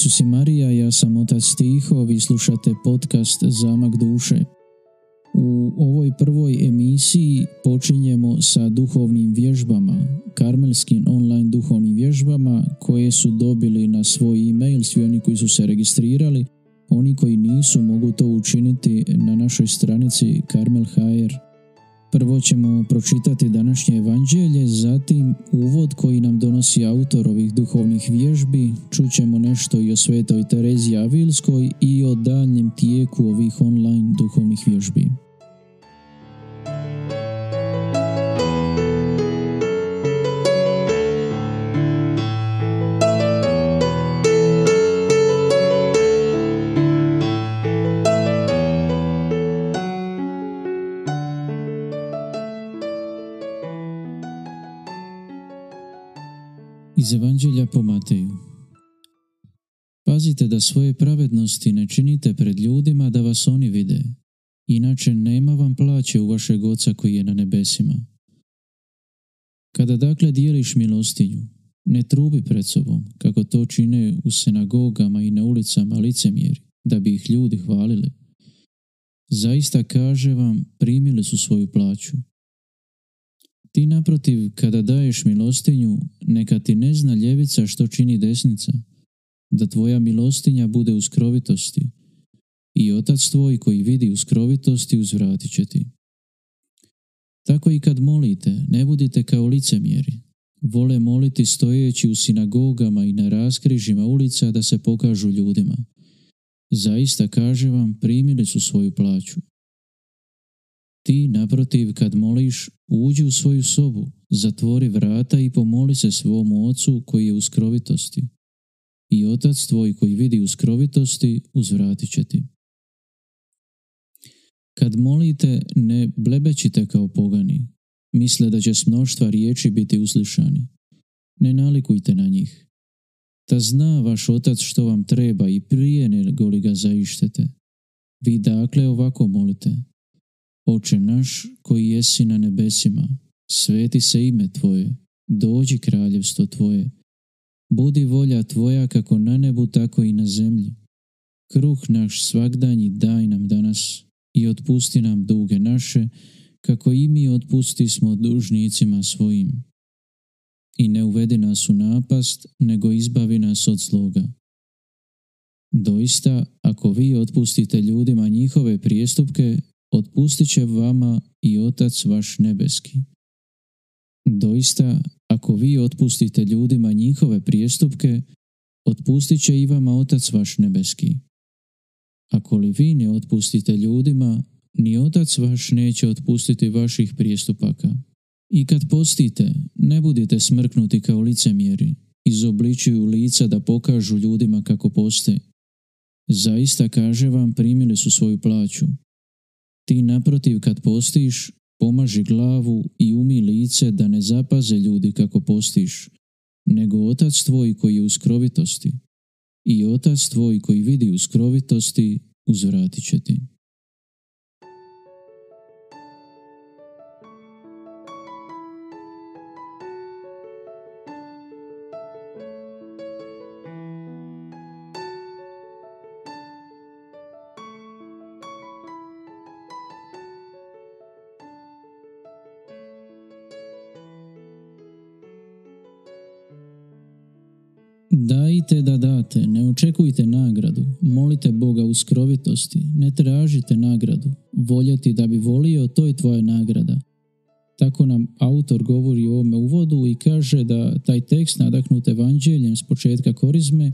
Isus 0.00 0.20
i 0.20 0.24
Marija, 0.24 0.70
ja 0.70 0.90
sam 0.90 1.16
otac 1.16 1.54
Tiho, 1.58 2.04
vi 2.04 2.20
slušate 2.20 2.74
podcast 2.84 3.44
Zamak 3.44 3.96
duše. 3.96 4.44
U 5.34 5.72
ovoj 5.76 6.10
prvoj 6.18 6.66
emisiji 6.68 7.46
počinjemo 7.64 8.42
sa 8.42 8.68
duhovnim 8.68 9.32
vježbama, 9.32 9.96
karmelskim 10.34 11.04
online 11.08 11.50
duhovnim 11.50 11.94
vježbama 11.94 12.64
koje 12.80 13.10
su 13.10 13.30
dobili 13.30 13.88
na 13.88 14.04
svoj 14.04 14.50
e-mail 14.50 14.82
svi 14.82 15.04
oni 15.04 15.20
koji 15.20 15.36
su 15.36 15.48
se 15.48 15.66
registrirali. 15.66 16.46
Oni 16.88 17.16
koji 17.16 17.36
nisu 17.36 17.82
mogu 17.82 18.12
to 18.12 18.26
učiniti 18.26 19.04
na 19.08 19.36
našoj 19.36 19.66
stranici 19.66 20.42
Karmel.hr. 20.48 21.49
Prvo 22.12 22.40
ćemo 22.40 22.84
pročitati 22.88 23.48
današnje 23.48 23.96
evanđelje, 23.96 24.66
zatim 24.66 25.34
uvod 25.52 25.94
koji 25.94 26.20
nam 26.20 26.38
donosi 26.38 26.84
autor 26.84 27.28
ovih 27.28 27.54
duhovnih 27.54 28.08
vježbi, 28.10 28.72
čućemo 28.90 29.38
nešto 29.38 29.80
i 29.80 29.92
o 29.92 29.96
svetoj 29.96 30.48
Terezi 30.48 30.96
Avilskoj 30.96 31.70
i 31.80 32.04
o 32.04 32.14
daljnjem 32.14 32.70
tijeku 32.76 33.24
ovih 33.24 33.60
online 33.60 34.14
duhovnih 34.18 34.58
vježbi. 34.66 35.29
Iz 57.10 57.14
Evanđelja 57.14 57.66
po 57.66 57.82
Mateju 57.82 58.30
Pazite 60.04 60.46
da 60.48 60.60
svoje 60.60 60.94
pravednosti 60.94 61.72
ne 61.72 61.88
činite 61.88 62.34
pred 62.34 62.60
ljudima 62.60 63.10
da 63.10 63.20
vas 63.20 63.48
oni 63.48 63.68
vide, 63.68 64.02
inače 64.66 65.14
nema 65.14 65.54
vam 65.54 65.74
plaće 65.74 66.20
u 66.20 66.28
vašeg 66.28 66.64
oca 66.64 66.94
koji 66.94 67.14
je 67.14 67.24
na 67.24 67.34
nebesima. 67.34 68.06
Kada 69.76 69.96
dakle 69.96 70.32
dijeliš 70.32 70.74
milostinju, 70.74 71.42
ne 71.84 72.02
trubi 72.02 72.44
pred 72.44 72.66
sobom, 72.66 73.04
kako 73.18 73.44
to 73.44 73.66
čine 73.66 74.16
u 74.24 74.30
sinagogama 74.30 75.22
i 75.22 75.30
na 75.30 75.44
ulicama 75.44 75.96
licemjeri, 75.96 76.60
da 76.84 77.00
bi 77.00 77.14
ih 77.14 77.30
ljudi 77.30 77.56
hvalili. 77.56 78.10
Zaista 79.30 79.82
kaže 79.82 80.34
vam, 80.34 80.64
primili 80.78 81.24
su 81.24 81.38
svoju 81.38 81.72
plaću. 81.72 82.16
Ti 83.72 83.86
naprotiv, 83.86 84.50
kada 84.54 84.82
daješ 84.82 85.24
milostinju, 85.24 85.98
neka 86.20 86.58
ti 86.58 86.74
ne 86.74 86.94
zna 86.94 87.14
ljevica 87.14 87.66
što 87.66 87.86
čini 87.86 88.18
desnica, 88.18 88.72
da 89.50 89.66
tvoja 89.66 89.98
milostinja 89.98 90.66
bude 90.66 90.92
u 90.92 91.00
skrovitosti 91.00 91.90
i 92.74 92.92
otac 92.92 93.30
tvoj 93.30 93.58
koji 93.58 93.82
vidi 93.82 94.10
u 94.10 94.16
skrovitosti 94.16 94.98
uzvratit 94.98 95.50
će 95.50 95.64
ti. 95.64 95.86
Tako 97.46 97.70
i 97.70 97.80
kad 97.80 98.00
molite, 98.00 98.64
ne 98.68 98.84
budite 98.84 99.22
kao 99.22 99.46
licemjeri. 99.46 100.12
Vole 100.62 100.98
moliti 100.98 101.46
stojeći 101.46 102.08
u 102.08 102.14
sinagogama 102.14 103.04
i 103.04 103.12
na 103.12 103.28
raskrižima 103.28 104.06
ulica 104.06 104.52
da 104.52 104.62
se 104.62 104.78
pokažu 104.78 105.30
ljudima. 105.30 105.76
Zaista, 106.70 107.28
kaže 107.28 107.68
vam, 107.68 107.98
primili 108.00 108.46
su 108.46 108.60
svoju 108.60 108.94
plaću. 108.94 109.40
Ti, 111.02 111.28
naprotiv, 111.28 111.94
kad 111.94 112.14
moliš, 112.14 112.70
uđi 112.88 113.24
u 113.24 113.30
svoju 113.30 113.62
sobu, 113.62 114.12
zatvori 114.30 114.88
vrata 114.88 115.40
i 115.40 115.50
pomoli 115.50 115.94
se 115.94 116.10
svomu 116.10 116.66
ocu 116.66 117.02
koji 117.06 117.26
je 117.26 117.32
u 117.32 117.40
skrovitosti. 117.40 118.28
I 119.10 119.26
otac 119.26 119.66
tvoj 119.66 119.94
koji 119.94 120.14
vidi 120.14 120.40
u 120.40 120.48
skrovitosti, 120.48 121.42
uzvratit 121.52 122.10
će 122.10 122.24
ti. 122.24 122.44
Kad 124.78 124.96
molite, 124.98 125.62
ne 125.76 126.08
blebećite 126.16 126.86
kao 126.86 127.08
pogani, 127.08 127.68
misle 128.12 128.50
da 128.50 128.60
će 128.60 128.74
s 128.74 128.86
mnoštva 128.86 129.30
riječi 129.30 129.70
biti 129.70 129.98
uslišani. 129.98 130.68
Ne 131.40 131.52
nalikujte 131.52 132.14
na 132.14 132.28
njih. 132.28 132.66
Ta 133.48 133.60
zna 133.60 134.00
vaš 134.00 134.28
otac 134.28 134.58
što 134.58 134.84
vam 134.84 135.04
treba 135.04 135.48
i 135.48 135.60
prije 135.60 136.08
nego 136.08 136.48
li 136.48 136.60
ga 136.60 136.74
zaištete. 136.74 137.48
Vi 138.20 138.38
dakle 138.38 138.88
ovako 138.88 139.26
molite. 139.26 139.89
Oče 140.66 141.00
naš 141.00 141.46
koji 141.62 141.88
jesi 141.88 142.24
na 142.24 142.38
nebesima, 142.38 143.08
sveti 143.50 144.00
se 144.00 144.26
ime 144.26 144.48
Tvoje, 144.52 144.96
dođi 145.28 145.78
kraljevstvo 145.78 146.46
Tvoje. 146.46 146.90
Budi 147.72 148.04
volja 148.04 148.42
Tvoja 148.42 148.86
kako 148.86 149.18
na 149.18 149.38
nebu, 149.38 149.66
tako 149.66 150.02
i 150.04 150.12
na 150.12 150.26
zemlji. 150.26 150.74
Kruh 151.52 151.78
naš 151.88 152.24
svagdanji 152.24 152.90
daj 152.90 153.26
nam 153.26 153.48
danas 153.48 154.04
i 154.34 154.46
otpusti 154.46 155.02
nam 155.02 155.26
duge 155.26 155.58
naše, 155.58 156.08
kako 156.60 156.92
i 156.92 157.08
mi 157.08 157.28
otpusti 157.28 157.88
smo 157.88 158.16
dužnicima 158.16 159.02
svojim. 159.02 159.64
I 160.78 160.88
ne 160.88 161.04
uvedi 161.04 161.38
nas 161.38 161.68
u 161.68 161.72
napast, 161.72 162.46
nego 162.58 162.92
izbavi 162.92 163.38
nas 163.38 163.68
od 163.68 163.78
zloga. 163.78 164.28
Doista, 165.72 166.46
ako 166.62 166.92
vi 166.92 167.14
otpustite 167.14 167.82
ljudima 167.82 168.28
njihove 168.28 168.78
prijestupke, 168.78 169.58
otpustit 169.90 170.48
će 170.48 170.64
vama 170.64 171.20
i 171.42 171.58
Otac 171.58 172.04
vaš 172.04 172.38
nebeski. 172.38 172.98
Doista, 174.26 175.00
ako 175.28 175.54
vi 175.54 175.78
otpustite 175.78 176.44
ljudima 176.44 176.92
njihove 176.92 177.40
prijestupke, 177.40 178.22
otpustit 178.84 179.42
će 179.42 179.60
i 179.60 179.66
vama 179.66 179.96
Otac 179.96 180.32
vaš 180.32 180.58
nebeski. 180.58 181.16
Ako 182.32 182.56
li 182.56 182.74
vi 182.78 182.94
ne 182.94 183.10
otpustite 183.10 183.76
ljudima, 183.76 184.44
ni 184.74 184.98
Otac 184.98 185.38
vaš 185.38 185.70
neće 185.70 186.08
otpustiti 186.08 186.68
vaših 186.68 187.14
prijestupaka. 187.16 187.88
I 188.50 188.66
kad 188.66 188.88
postite, 188.88 189.54
ne 189.74 190.00
budite 190.00 190.40
smrknuti 190.40 191.00
kao 191.00 191.20
licemjeri, 191.20 191.94
izobličuju 192.24 193.04
lica 193.04 193.46
da 193.46 193.60
pokažu 193.60 194.18
ljudima 194.18 194.62
kako 194.62 194.90
poste. 194.90 195.38
Zaista, 196.28 196.88
kaže 196.88 197.28
vam, 197.28 197.52
primili 197.52 197.96
su 197.96 198.10
svoju 198.10 198.40
plaću. 198.40 198.86
Ti 199.90 200.02
naprotiv 200.02 200.60
kad 200.60 200.82
postiš, 200.82 201.50
pomaži 201.78 202.22
glavu 202.22 202.84
i 202.98 203.14
umi 203.14 203.40
lice 203.40 203.90
da 203.90 204.08
ne 204.08 204.20
zapaze 204.20 204.78
ljudi 204.78 205.12
kako 205.12 205.40
postiš, 205.40 206.08
nego 206.66 206.98
otac 206.98 207.42
tvoj 207.42 207.74
koji 207.74 207.94
je 207.94 208.02
u 208.02 208.08
skrovitosti. 208.08 208.92
I 209.64 209.84
otac 209.84 210.28
tvoj 210.28 210.60
koji 210.60 210.82
vidi 210.82 211.10
u 211.10 211.18
skrovitosti 211.18 212.20
uzvratit 212.46 213.04
će 213.04 213.20
ti. 213.20 213.40
Dajte 238.10 238.82
da 238.82 238.96
date, 238.96 239.46
ne 239.46 239.68
očekujte 239.68 240.26
nagradu, 240.26 240.84
molite 241.00 241.52
Boga 241.52 241.84
u 241.84 241.94
skrovitosti, 241.94 242.82
ne 242.94 243.10
tražite 243.10 243.76
nagradu, 243.76 244.30
voljeti 244.52 245.12
da 245.12 245.26
bi 245.26 245.38
volio, 245.38 245.88
to 245.88 246.06
je 246.06 246.16
tvoja 246.16 246.42
nagrada. 246.42 247.00
Tako 247.78 248.06
nam 248.06 248.26
autor 248.38 248.82
govori 248.82 249.26
o 249.26 249.32
ovome 249.32 249.56
uvodu 249.56 250.06
i 250.06 250.14
kaže 250.14 250.64
da 250.64 250.98
taj 250.98 251.20
tekst 251.20 251.58
nadahnut 251.58 252.08
evanđeljem 252.08 252.76
s 252.76 252.82
početka 252.82 253.32
korizme 253.32 253.92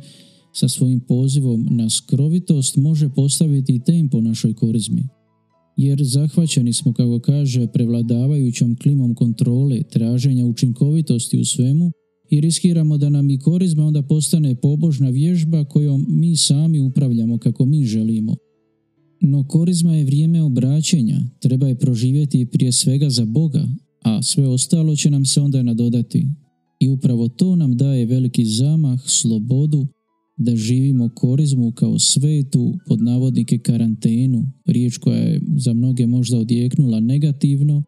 sa 0.52 0.68
svojim 0.68 1.00
pozivom 1.00 1.68
na 1.70 1.90
skrovitost 1.90 2.76
može 2.76 3.08
postaviti 3.08 3.80
tempo 3.86 4.20
našoj 4.20 4.54
korizmi. 4.54 5.08
Jer 5.76 6.04
zahvaćeni 6.04 6.72
smo, 6.72 6.92
kako 6.92 7.20
kaže, 7.20 7.66
prevladavajućom 7.66 8.76
klimom 8.76 9.14
kontrole, 9.14 9.82
traženja 9.82 10.46
učinkovitosti 10.46 11.38
u 11.38 11.44
svemu, 11.44 11.92
i 12.30 12.40
riskiramo 12.40 12.98
da 12.98 13.08
nam 13.08 13.30
i 13.30 13.38
korizma 13.38 13.86
onda 13.86 14.02
postane 14.02 14.54
pobožna 14.54 15.10
vježba 15.10 15.64
kojom 15.64 16.06
mi 16.08 16.36
sami 16.36 16.80
upravljamo 16.80 17.38
kako 17.38 17.64
mi 17.64 17.84
želimo. 17.84 18.36
No 19.20 19.48
korizma 19.48 19.96
je 19.96 20.04
vrijeme 20.04 20.42
obraćenja, 20.42 21.20
treba 21.40 21.68
je 21.68 21.78
proživjeti 21.78 22.46
prije 22.46 22.72
svega 22.72 23.10
za 23.10 23.24
Boga, 23.24 23.68
a 24.02 24.22
sve 24.22 24.48
ostalo 24.48 24.96
će 24.96 25.10
nam 25.10 25.24
se 25.24 25.40
onda 25.40 25.62
nadodati. 25.62 26.28
I 26.80 26.88
upravo 26.88 27.28
to 27.28 27.56
nam 27.56 27.76
daje 27.76 28.06
veliki 28.06 28.44
zamah, 28.44 29.00
slobodu, 29.06 29.86
da 30.36 30.56
živimo 30.56 31.10
korizmu 31.14 31.72
kao 31.72 31.98
svetu, 31.98 32.74
pod 32.86 33.02
navodnike 33.02 33.58
karantenu, 33.58 34.52
riječ 34.66 34.96
koja 34.96 35.18
je 35.18 35.40
za 35.56 35.72
mnoge 35.72 36.06
možda 36.06 36.38
odjeknula 36.38 37.00
negativno, 37.00 37.82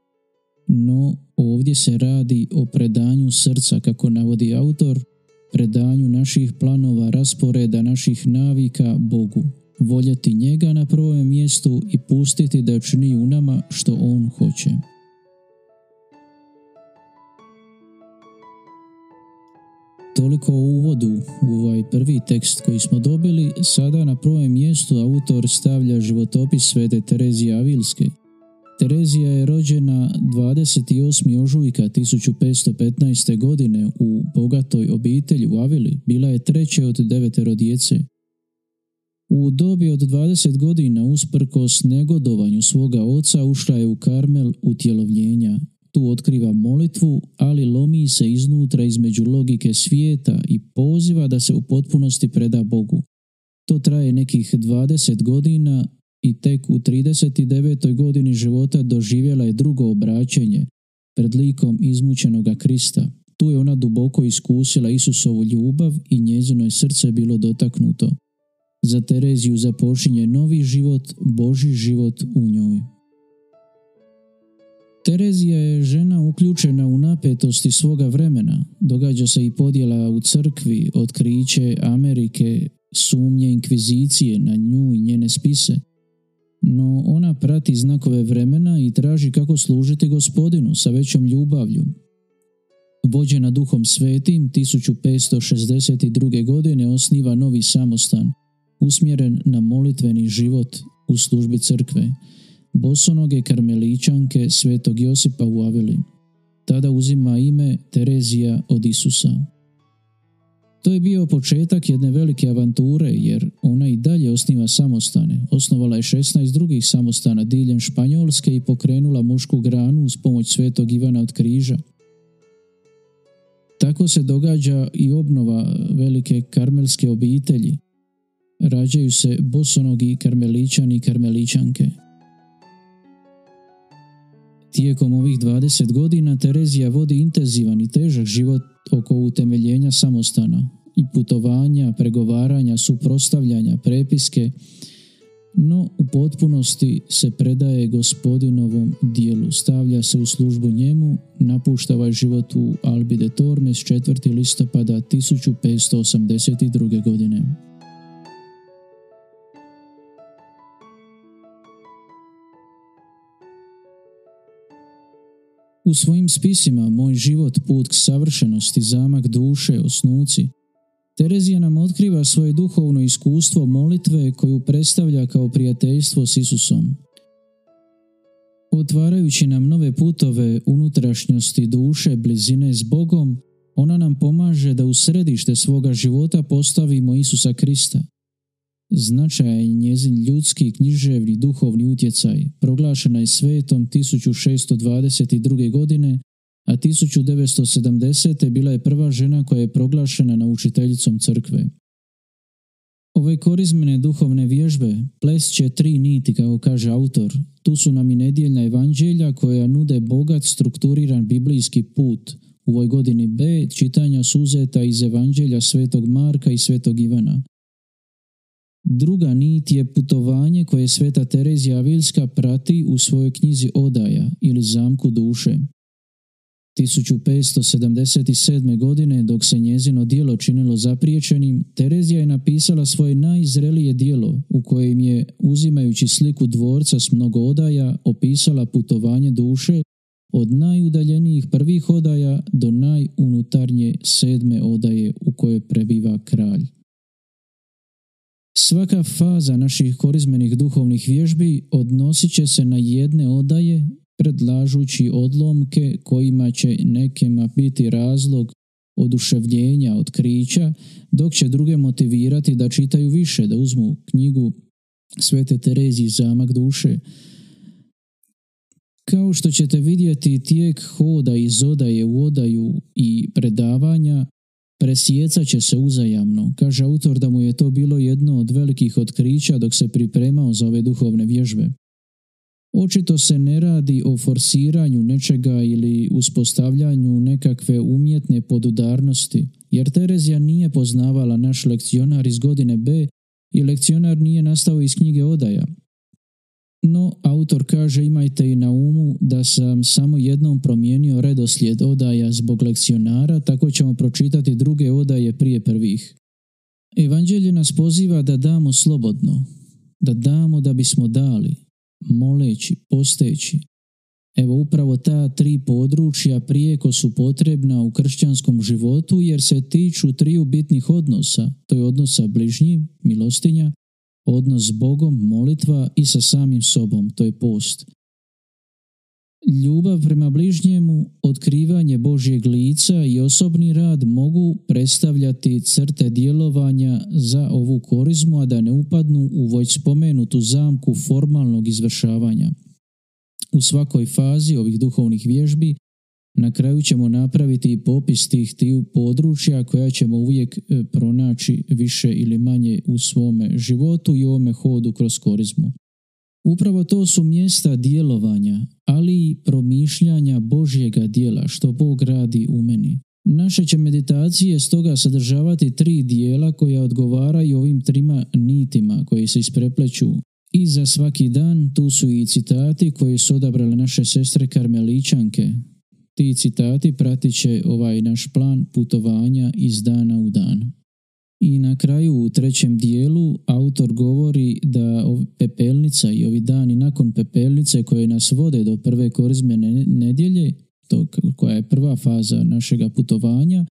no 0.69 1.17
ovdje 1.37 1.75
se 1.75 1.99
radi 1.99 2.47
o 2.55 2.65
predanju 2.65 3.31
srca 3.31 3.81
kako 3.81 4.11
navodi 4.11 4.55
autor 4.55 5.05
predanju 5.53 6.09
naših 6.09 6.53
planova, 6.61 7.11
rasporeda, 7.11 7.82
naših 7.82 8.26
navika 8.26 8.97
Bogu. 8.99 9.44
Voljeti 9.81 10.35
njega 10.35 10.73
na 10.73 10.87
prvom 10.87 11.29
mjestu 11.29 11.82
i 11.91 11.99
pustiti 11.99 12.62
da 12.62 12.81
čini 12.81 13.17
u 13.17 13.26
nama 13.26 13.62
što 13.70 13.94
on 13.94 14.31
hoće. 14.38 14.70
Toliko 20.17 20.53
o 20.53 20.56
uvodu 20.56 21.21
u 21.43 21.55
ovaj 21.55 21.91
prvi 21.91 22.21
tekst 22.29 22.61
koji 22.61 22.79
smo 22.79 22.99
dobili, 22.99 23.53
sada 23.62 24.05
na 24.05 24.17
prvom 24.17 24.53
mjestu 24.53 24.97
autor 24.97 25.49
stavlja 25.49 26.00
životopis 26.00 26.64
svete 26.64 27.00
Terezije 27.00 27.55
Avilske. 27.55 28.05
Terezija 28.78 29.30
je 29.30 29.46
rođena 29.46 30.10
28. 30.36 31.42
ožujka 31.42 31.82
1515. 31.82 33.38
godine 33.38 33.90
u 34.00 34.22
bogatoj 34.34 34.88
obitelji 34.90 35.46
u 35.46 35.58
Avili, 35.58 36.00
bila 36.06 36.28
je 36.28 36.44
treće 36.44 36.84
od 36.84 36.96
devetero 37.00 37.54
djece. 37.54 37.98
U 39.30 39.50
dobi 39.50 39.90
od 39.90 40.00
20 40.00 40.58
godina 40.58 41.04
usprkos 41.04 41.84
negodovanju 41.84 42.62
svoga 42.62 43.04
oca 43.04 43.44
ušla 43.44 43.76
je 43.76 43.86
u 43.86 43.96
Karmel 43.96 44.52
utjelovljenja, 44.62 45.60
tu 45.92 46.08
otkriva 46.08 46.52
molitvu, 46.52 47.22
ali 47.36 47.64
lomi 47.64 48.08
se 48.08 48.32
iznutra 48.32 48.84
između 48.84 49.25
logike 49.25 49.75
svijeta 49.75 50.40
i 50.48 50.58
poziva 50.58 51.28
da 51.28 51.40
se 51.40 51.54
u 51.54 51.62
potpunosti 51.62 52.28
preda 52.28 52.64
Bogu. 52.64 53.02
To 53.69 53.78
traje 53.78 54.12
nekih 54.12 54.54
20 54.54 55.22
godina 55.22 55.88
i 56.23 56.41
tek 56.41 56.70
u 56.70 56.79
39. 56.79 57.94
godini 57.94 58.35
života 58.35 58.82
doživjela 58.82 59.44
je 59.44 59.53
drugo 59.53 59.91
obraćenje 59.91 60.67
pred 61.17 61.35
likom 61.35 61.79
izmućenoga 61.81 62.55
Krista. 62.55 63.11
Tu 63.37 63.50
je 63.50 63.59
ona 63.59 63.75
duboko 63.75 64.25
iskusila 64.25 64.91
Isusovu 64.91 65.44
ljubav 65.44 65.94
i 66.11 66.20
njezino 66.20 66.65
je 66.65 66.70
srce 66.70 67.12
bilo 67.12 67.38
dotaknuto. 67.38 68.11
Za 68.82 69.00
Tereziju 69.00 69.56
započinje 69.56 70.26
novi 70.26 70.62
život, 70.62 71.15
Boži 71.20 71.73
život 71.73 72.23
u 72.35 72.49
njoj. 72.49 72.81
Terezija 75.05 75.59
je 75.59 75.82
žena 75.82 76.21
uključena 76.21 76.87
u 76.87 76.99
napetosti 76.99 77.71
svoga 77.71 78.09
vremena. 78.09 78.64
Događa 78.81 79.26
se 79.26 79.47
i 79.47 79.50
podjela 79.50 80.09
u 80.09 80.21
crkvi, 80.21 80.91
otkriće 80.94 81.76
Amerike, 81.82 82.69
sumnje 82.93 83.53
inkvizicije 83.53 84.38
na 84.38 84.56
nju 84.56 84.94
i 84.94 85.00
njene 85.00 85.29
spise. 85.29 85.88
No 86.62 87.02
ona 87.06 87.34
prati 87.34 87.75
znakove 87.75 88.22
vremena 88.22 88.81
i 88.81 88.90
traži 88.90 89.32
kako 89.32 89.56
služiti 89.56 90.08
gospodinu 90.08 90.75
sa 90.75 90.90
većom 90.90 91.26
ljubavlju. 91.26 91.84
Vođena 93.06 93.50
duhom 93.50 93.84
svetim 93.84 94.50
1562. 94.55 96.44
godine 96.44 96.88
osniva 96.88 97.34
novi 97.34 97.62
samostan, 97.62 98.32
usmjeren 98.81 99.43
na 99.44 99.60
molitveni 99.60 100.28
život 100.28 100.76
u 101.08 101.16
službi 101.16 101.58
crkve– 101.58 102.10
bosonoge 102.72 103.43
karmeličanke 103.43 104.50
svetog 104.50 105.00
Josipa 105.00 105.44
u 105.44 105.62
Avili. 105.62 105.99
Tada 106.64 106.90
uzima 106.90 107.38
ime 107.38 107.76
Terezija 107.90 108.62
od 108.69 108.87
Isusa. 108.87 109.28
To 110.88 110.93
je 110.93 111.00
bio 111.00 111.26
početak 111.26 111.88
jedne 111.88 112.11
velike 112.11 112.49
avanture 112.49 113.11
jer 113.11 113.50
ona 113.62 113.88
i 113.88 113.96
dalje 113.96 114.31
osniva 114.31 114.69
samostane. 114.69 115.46
Osnovala 115.50 115.96
je 115.96 116.02
16 116.02 116.52
drugih 116.52 116.87
samostana 116.87 117.44
diljem 117.44 117.81
Španjolske 117.81 118.56
i 118.56 118.61
pokrenula 118.61 119.23
mušku 119.23 119.61
granu 119.61 120.05
uz 120.05 120.17
pomoć 120.17 120.49
svetog 120.55 120.93
Ivana 120.93 121.20
od 121.20 121.32
križa. 121.32 121.79
Tako 123.81 124.08
se 124.08 124.23
događa 124.23 124.88
i 124.94 125.12
obnova 125.12 125.76
velike 125.90 126.43
karmelske 126.50 127.11
obitelji. 127.11 127.79
Rađaju 128.61 129.12
se 129.12 129.37
bosonogi 129.40 130.17
karmeličani 130.17 130.96
i 130.96 131.00
karmeličanke. 131.00 131.90
Tijekom 134.73 135.14
ovih 135.14 135.38
20 135.38 135.93
godina 135.93 136.37
Terezija 136.37 136.88
vodi 136.88 137.20
intenzivan 137.20 137.81
i 137.81 137.88
težak 137.88 138.26
život 138.26 138.62
oko 138.93 139.14
utemeljenja 139.14 139.90
samostana 139.90 140.77
putovanja, 141.15 141.93
pregovaranja, 141.93 142.77
suprostavljanja, 142.77 143.77
prepiske, 143.77 144.50
no 145.55 145.89
u 145.99 146.06
potpunosti 146.12 147.00
se 147.09 147.31
predaje 147.31 147.87
gospodinovom 147.87 148.95
dijelu, 149.03 149.53
stavlja 149.53 150.03
se 150.03 150.19
u 150.19 150.27
službu 150.27 150.71
njemu, 150.71 151.19
napušta 151.41 151.95
ovaj 151.95 152.12
život 152.12 152.55
u 152.55 152.75
Albi 152.83 153.17
de 153.17 153.29
Tormes 153.29 153.77
4. 153.77 154.35
listopada 154.35 154.93
1582. 154.93 157.05
godine. 157.05 157.43
U 165.85 165.95
svojim 165.95 166.29
spisima 166.29 166.91
Moj 166.91 167.15
život, 167.15 167.59
put 167.67 167.89
k 167.89 167.95
savršenosti, 167.95 168.81
zamak 168.81 169.27
duše, 169.27 169.81
osnuci, 169.81 170.49
Terezija 171.19 171.59
nam 171.59 171.76
otkriva 171.76 172.25
svoje 172.25 172.53
duhovno 172.53 173.00
iskustvo 173.00 173.67
molitve 173.67 174.32
koju 174.32 174.61
predstavlja 174.61 175.26
kao 175.26 175.49
prijateljstvo 175.49 176.26
s 176.26 176.37
Isusom. 176.37 176.97
Otvarajući 178.73 179.47
nam 179.47 179.69
nove 179.69 179.93
putove 179.93 180.61
unutrašnjosti 180.67 181.67
duše, 181.67 182.17
blizine 182.17 182.75
s 182.75 182.82
Bogom, 182.82 183.37
ona 183.75 183.97
nam 183.97 184.19
pomaže 184.19 184.75
da 184.75 184.85
u 184.85 184.94
središte 184.94 185.56
svoga 185.56 185.93
života 185.93 186.43
postavimo 186.43 187.15
Isusa 187.15 187.53
Krista– 187.53 188.03
Značajan 188.91 189.61
je 189.61 189.75
njezin 189.75 190.25
ljudski, 190.25 190.73
književni, 190.73 191.37
duhovni 191.37 191.85
utjecaj. 191.85 192.44
Proglašena 192.61 193.21
je 193.21 193.26
svetom 193.26 193.87
1622. 193.87 195.71
godine, 195.71 196.19
a 196.69 196.76
1970. 196.76 198.50
bila 198.50 198.73
je 198.73 198.79
prva 198.79 199.11
žena 199.11 199.44
koja 199.44 199.61
je 199.61 199.73
proglašena 199.73 200.37
naučiteljicom 200.37 201.19
crkve. 201.19 201.67
Ove 203.15 203.37
korizmene 203.37 203.99
duhovne 203.99 204.47
vježbe 204.47 204.94
plesće 205.20 205.69
tri 205.69 205.99
niti, 205.99 206.35
kako 206.35 206.59
kaže 206.59 206.91
autor. 206.91 207.38
Tu 207.62 207.76
su 207.76 207.92
nam 207.92 208.11
i 208.11 208.16
nedjeljna 208.16 208.64
evanđelja 208.64 209.33
koja 209.33 209.66
nude 209.66 210.00
bogat 210.00 210.45
strukturiran 210.45 211.26
biblijski 211.26 211.83
put. 211.83 212.37
U 212.66 212.73
ovoj 212.73 212.87
godini 212.87 213.26
B 213.26 213.66
čitanja 213.71 214.23
suzeta 214.23 214.83
iz 214.83 215.02
evanđelja 215.02 215.61
svetog 215.61 216.09
Marka 216.09 216.50
i 216.50 216.59
svetog 216.59 217.00
Ivana. 217.00 217.42
Druga 218.85 219.35
nit 219.35 219.71
je 219.71 219.92
putovanje 219.92 220.64
koje 220.64 220.88
sveta 220.88 221.25
Terezija 221.25 221.78
Avilska 221.78 222.26
prati 222.26 222.85
u 222.88 222.99
svojoj 222.99 223.31
knjizi 223.31 223.71
Odaja 223.75 224.31
ili 224.40 224.62
Zamku 224.62 225.11
duše. 225.11 225.59
1577. 226.78 228.76
godine, 228.78 229.23
dok 229.23 229.44
se 229.44 229.58
njezino 229.58 230.04
dijelo 230.04 230.37
činilo 230.37 230.76
zapriječenim, 230.76 231.64
Terezija 231.75 232.20
je 232.20 232.26
napisala 232.26 232.87
svoje 232.87 233.14
najzrelije 233.14 233.92
dijelo 233.92 234.42
u 234.49 234.62
kojem 234.62 235.00
je, 235.00 235.26
uzimajući 235.38 236.08
sliku 236.08 236.47
dvorca 236.47 237.00
s 237.00 237.12
mnogo 237.12 237.40
odaja, 237.40 237.97
opisala 238.04 238.66
putovanje 238.66 239.30
duše 239.30 239.82
od 240.32 240.50
najudaljenijih 240.50 241.47
prvih 241.50 241.90
odaja 241.90 242.42
do 242.52 242.70
najunutarnje 242.70 243.94
sedme 244.04 244.62
odaje 244.62 245.12
u 245.20 245.32
kojoj 245.32 245.61
prebiva 245.61 246.18
kralj. 246.25 246.66
Svaka 248.56 249.02
faza 249.02 249.56
naših 249.56 249.97
korizmenih 249.97 250.56
duhovnih 250.56 251.04
vježbi 251.08 251.68
odnosit 251.70 252.32
će 252.32 252.47
se 252.47 252.64
na 252.64 252.76
jedne 252.78 253.28
odaje, 253.28 253.88
predlažući 254.18 255.10
odlomke 255.12 255.96
kojima 256.02 256.50
će 256.50 256.76
nekima 256.84 257.48
biti 257.56 257.90
razlog 257.90 258.52
oduševljenja, 258.96 259.94
otkrića, 259.94 260.72
dok 261.10 261.32
će 261.32 261.48
druge 261.48 261.76
motivirati 261.76 262.54
da 262.54 262.68
čitaju 262.68 263.10
više, 263.10 263.46
da 263.46 263.56
uzmu 263.56 263.96
knjigu 264.10 264.52
Svete 265.18 265.58
Terezije 265.58 266.08
Zamak 266.08 266.52
duše. 266.52 266.98
Kao 269.04 269.32
što 269.32 269.50
ćete 269.50 269.80
vidjeti 269.80 270.42
tijek 270.42 270.82
hoda 270.82 271.37
iz 271.37 271.62
odaje 271.62 272.04
u 272.04 272.22
odaju 272.22 272.80
i 272.94 273.30
predavanja, 273.34 274.26
presjecat 274.80 275.46
će 275.46 275.60
se 275.60 275.76
uzajamno. 275.76 276.54
Kaže 276.56 276.84
autor 276.84 277.18
da 277.18 277.28
mu 277.28 277.40
je 277.40 277.52
to 277.52 277.70
bilo 277.70 277.98
jedno 277.98 278.38
od 278.38 278.50
velikih 278.50 278.98
otkrića 278.98 279.58
dok 279.58 279.75
se 279.75 279.88
pripremao 279.88 280.52
za 280.52 280.66
ove 280.66 280.82
duhovne 280.82 281.26
vježbe. 281.26 281.70
Očito 282.80 283.18
se 283.18 283.38
ne 283.38 283.61
radi 283.61 284.02
o 284.04 284.16
forsiranju 284.16 285.02
nečega 285.02 285.62
ili 285.62 286.08
uspostavljanju 286.12 287.20
nekakve 287.20 287.80
umjetne 287.80 288.40
podudarnosti, 288.40 289.49
jer 289.70 289.90
Terezija 289.90 290.38
nije 290.38 290.70
poznavala 290.70 291.37
naš 291.37 291.64
lekcionar 291.66 292.26
iz 292.26 292.38
godine 292.38 292.76
B 292.76 293.06
i 293.54 293.62
lekcionar 293.62 294.18
nije 294.18 294.42
nastao 294.42 294.82
iz 294.82 294.94
knjige 294.94 295.25
Odaja. 295.25 295.66
No, 296.82 297.12
autor 297.23 297.64
kaže 297.66 298.04
imajte 298.04 298.52
i 298.52 298.56
na 298.56 298.70
umu 298.70 299.16
da 299.20 299.44
sam 299.44 299.85
samo 299.85 300.18
jednom 300.18 300.61
promijenio 300.61 301.20
redoslijed 301.20 301.82
odaja 301.82 302.32
zbog 302.32 302.62
lekcionara, 302.62 303.40
tako 303.40 303.70
ćemo 303.70 303.94
pročitati 303.94 304.54
druge 304.54 304.92
odaje 304.92 305.38
prije 305.38 305.61
prvih. 305.61 306.14
Evanđelje 306.97 307.52
nas 307.52 307.73
poziva 307.73 308.23
da 308.23 308.37
damo 308.37 308.73
slobodno, 308.73 309.44
da 310.00 310.14
damo 310.14 310.61
da 310.61 310.73
bismo 310.73 311.08
dali, 311.08 311.67
moleći, 312.00 312.76
posteći. 312.88 313.61
Evo 314.37 314.55
upravo 314.55 314.97
ta 314.97 315.28
tri 315.28 315.59
područja 315.67 316.40
prijeko 316.40 316.93
su 316.93 317.14
potrebna 317.14 317.83
u 317.83 317.90
kršćanskom 317.90 318.62
životu 318.62 319.21
jer 319.21 319.43
se 319.43 319.69
tiču 319.69 320.12
triju 320.12 320.45
bitnih 320.45 320.90
odnosa, 320.90 321.50
to 321.67 321.76
je 321.76 321.85
odnosa 321.85 322.26
bližnjim, 322.26 322.88
milostinja, 323.02 323.73
odnos 324.25 324.67
s 324.67 324.71
Bogom, 324.71 325.28
molitva 325.28 325.88
i 325.97 326.07
sa 326.07 326.21
samim 326.21 326.62
sobom, 326.62 327.11
to 327.11 327.25
je 327.25 327.38
post. 327.38 327.98
Ljubav 329.49 330.02
prema 330.02 330.31
bližnjemu, 330.31 331.11
otkrivanje 331.23 331.99
Božjeg 331.99 332.47
lica 332.47 333.05
i 333.05 333.21
osobni 333.21 333.73
rad 333.73 334.05
mogu 334.05 334.57
predstavljati 334.69 335.61
crte 335.61 336.11
djelovanja 336.11 337.00
za 337.11 337.49
ovu 337.50 337.81
korizmu, 337.81 338.40
a 338.40 338.47
da 338.47 338.61
ne 338.61 338.73
upadnu 338.73 339.28
u 339.33 339.57
već 339.57 339.81
spomenutu 339.81 340.40
zamku 340.40 340.95
formalnog 340.95 341.69
izvršavanja. 341.69 342.50
U 343.52 343.61
svakoj 343.61 344.07
fazi 344.07 344.57
ovih 344.57 344.78
duhovnih 344.78 345.23
vježbi 345.26 345.75
na 346.35 346.50
kraju 346.50 346.83
ćemo 346.83 347.09
napraviti 347.09 347.73
i 347.73 347.85
popis 347.85 348.28
tih 348.28 348.55
tih 348.55 348.75
područja 348.95 349.64
koja 349.64 349.90
ćemo 349.90 350.17
uvijek 350.17 350.59
e, 350.59 350.85
pronaći 350.93 351.64
više 351.69 352.12
ili 352.12 352.38
manje 352.38 352.81
u 352.87 352.99
svome 352.99 353.59
životu 353.59 354.17
i 354.17 354.25
ovome 354.25 354.52
hodu 354.52 354.93
kroz 354.93 355.19
korizmu. 355.19 355.73
Upravo 356.49 356.85
to 356.85 357.07
su 357.07 357.25
mjesta 357.25 357.76
djelovanja, 357.76 358.67
ali 358.85 359.31
i 359.31 359.37
promišljanja 359.45 360.40
Božjega 360.40 361.07
dijela 361.07 361.49
što 361.49 361.73
Bog 361.73 362.02
radi 362.02 362.47
u 362.50 362.62
meni. 362.62 363.00
Naše 363.25 363.64
će 363.64 363.78
meditacije 363.78 364.61
stoga 364.61 364.97
sadržavati 364.97 365.71
tri 365.71 366.02
dijela 366.02 366.52
koja 366.52 366.83
odgovaraju 366.83 367.59
ovim 367.59 367.81
trima 367.81 368.26
nitima 368.35 369.05
koji 369.07 369.26
se 369.26 369.38
isprepleću 369.38 370.07
i 370.52 370.67
za 370.67 370.87
svaki 370.87 371.28
dan 371.28 371.75
tu 371.75 371.90
su 371.90 372.11
i 372.11 372.26
citati 372.26 372.90
koje 372.90 373.19
su 373.19 373.35
odabrale 373.35 373.76
naše 373.76 374.05
sestre 374.05 374.47
karmeličanke. 374.47 375.52
Ti 376.14 376.35
citati 376.35 376.93
pratit 376.93 377.35
će 377.35 377.62
ovaj 377.64 378.02
naš 378.02 378.33
plan 378.33 378.64
putovanja 378.73 379.52
iz 379.55 379.83
dana 379.83 380.19
u 380.19 380.31
dan. 380.31 380.77
I 381.40 381.59
na 381.59 381.76
kraju 381.76 382.14
u 382.14 382.30
trećem 382.30 382.78
dijelu 382.78 383.38
autor 383.47 383.92
govori 383.92 384.61
da 384.62 385.04
pepelnica 385.38 386.12
i 386.12 386.26
ovi 386.26 386.40
dani 386.40 386.76
nakon 386.76 387.12
pepelnice 387.12 387.83
koje 387.83 388.07
nas 388.07 388.33
vode 388.33 388.64
do 388.64 388.76
prve 388.76 389.11
korizme 389.11 389.57
nedjelje, 389.87 390.52
to 390.88 391.07
koja 391.37 391.54
je 391.54 391.68
prva 391.68 391.97
faza 391.97 392.45
našega 392.45 392.88
putovanja, 392.88 393.66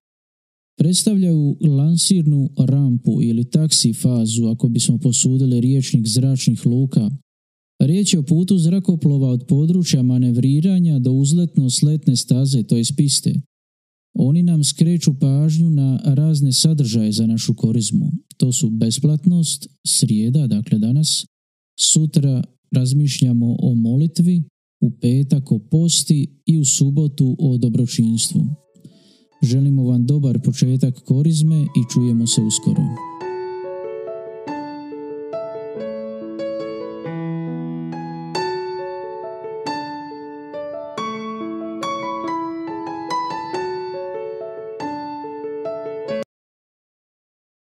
predstavljaju 0.78 1.56
lansirnu 1.60 2.50
rampu 2.58 3.22
ili 3.22 3.44
taksi 3.44 3.92
fazu 3.92 4.46
ako 4.46 4.68
bismo 4.68 4.98
posudili 4.98 5.60
riječnik 5.60 6.06
zračnih 6.06 6.66
luka. 6.66 7.10
Riječ 7.80 8.12
je 8.12 8.18
o 8.18 8.22
putu 8.22 8.58
zrakoplova 8.58 9.28
od 9.28 9.44
područja 9.48 10.02
manevriranja 10.02 10.98
do 10.98 11.12
uzletno-sletne 11.12 12.16
staze, 12.16 12.62
to 12.62 12.76
je 12.76 12.84
piste. 12.96 13.34
Oni 14.20 14.42
nam 14.42 14.64
skreću 14.64 15.14
pažnju 15.14 15.70
na 15.70 16.00
razne 16.04 16.52
sadržaje 16.52 17.12
za 17.12 17.26
našu 17.26 17.54
korizmu. 17.54 18.10
To 18.36 18.52
su 18.52 18.70
besplatnost, 18.70 19.66
srijeda, 19.86 20.46
dakle 20.46 20.78
danas, 20.78 21.26
sutra 21.92 22.44
razmišljamo 22.72 23.56
o 23.62 23.74
molitvi, 23.74 24.42
u 24.80 24.90
petak 24.90 25.52
o 25.52 25.58
posti 25.58 26.40
i 26.46 26.58
u 26.58 26.64
subotu 26.64 27.36
o 27.38 27.58
dobročinstvu. 27.58 28.46
Želimo 29.42 29.84
vam 29.84 30.06
dobar 30.06 30.40
početak 30.44 30.94
korizme 31.04 31.62
i 31.62 31.92
čujemo 31.92 32.26
se 32.26 32.40
uskoro. 32.42 32.82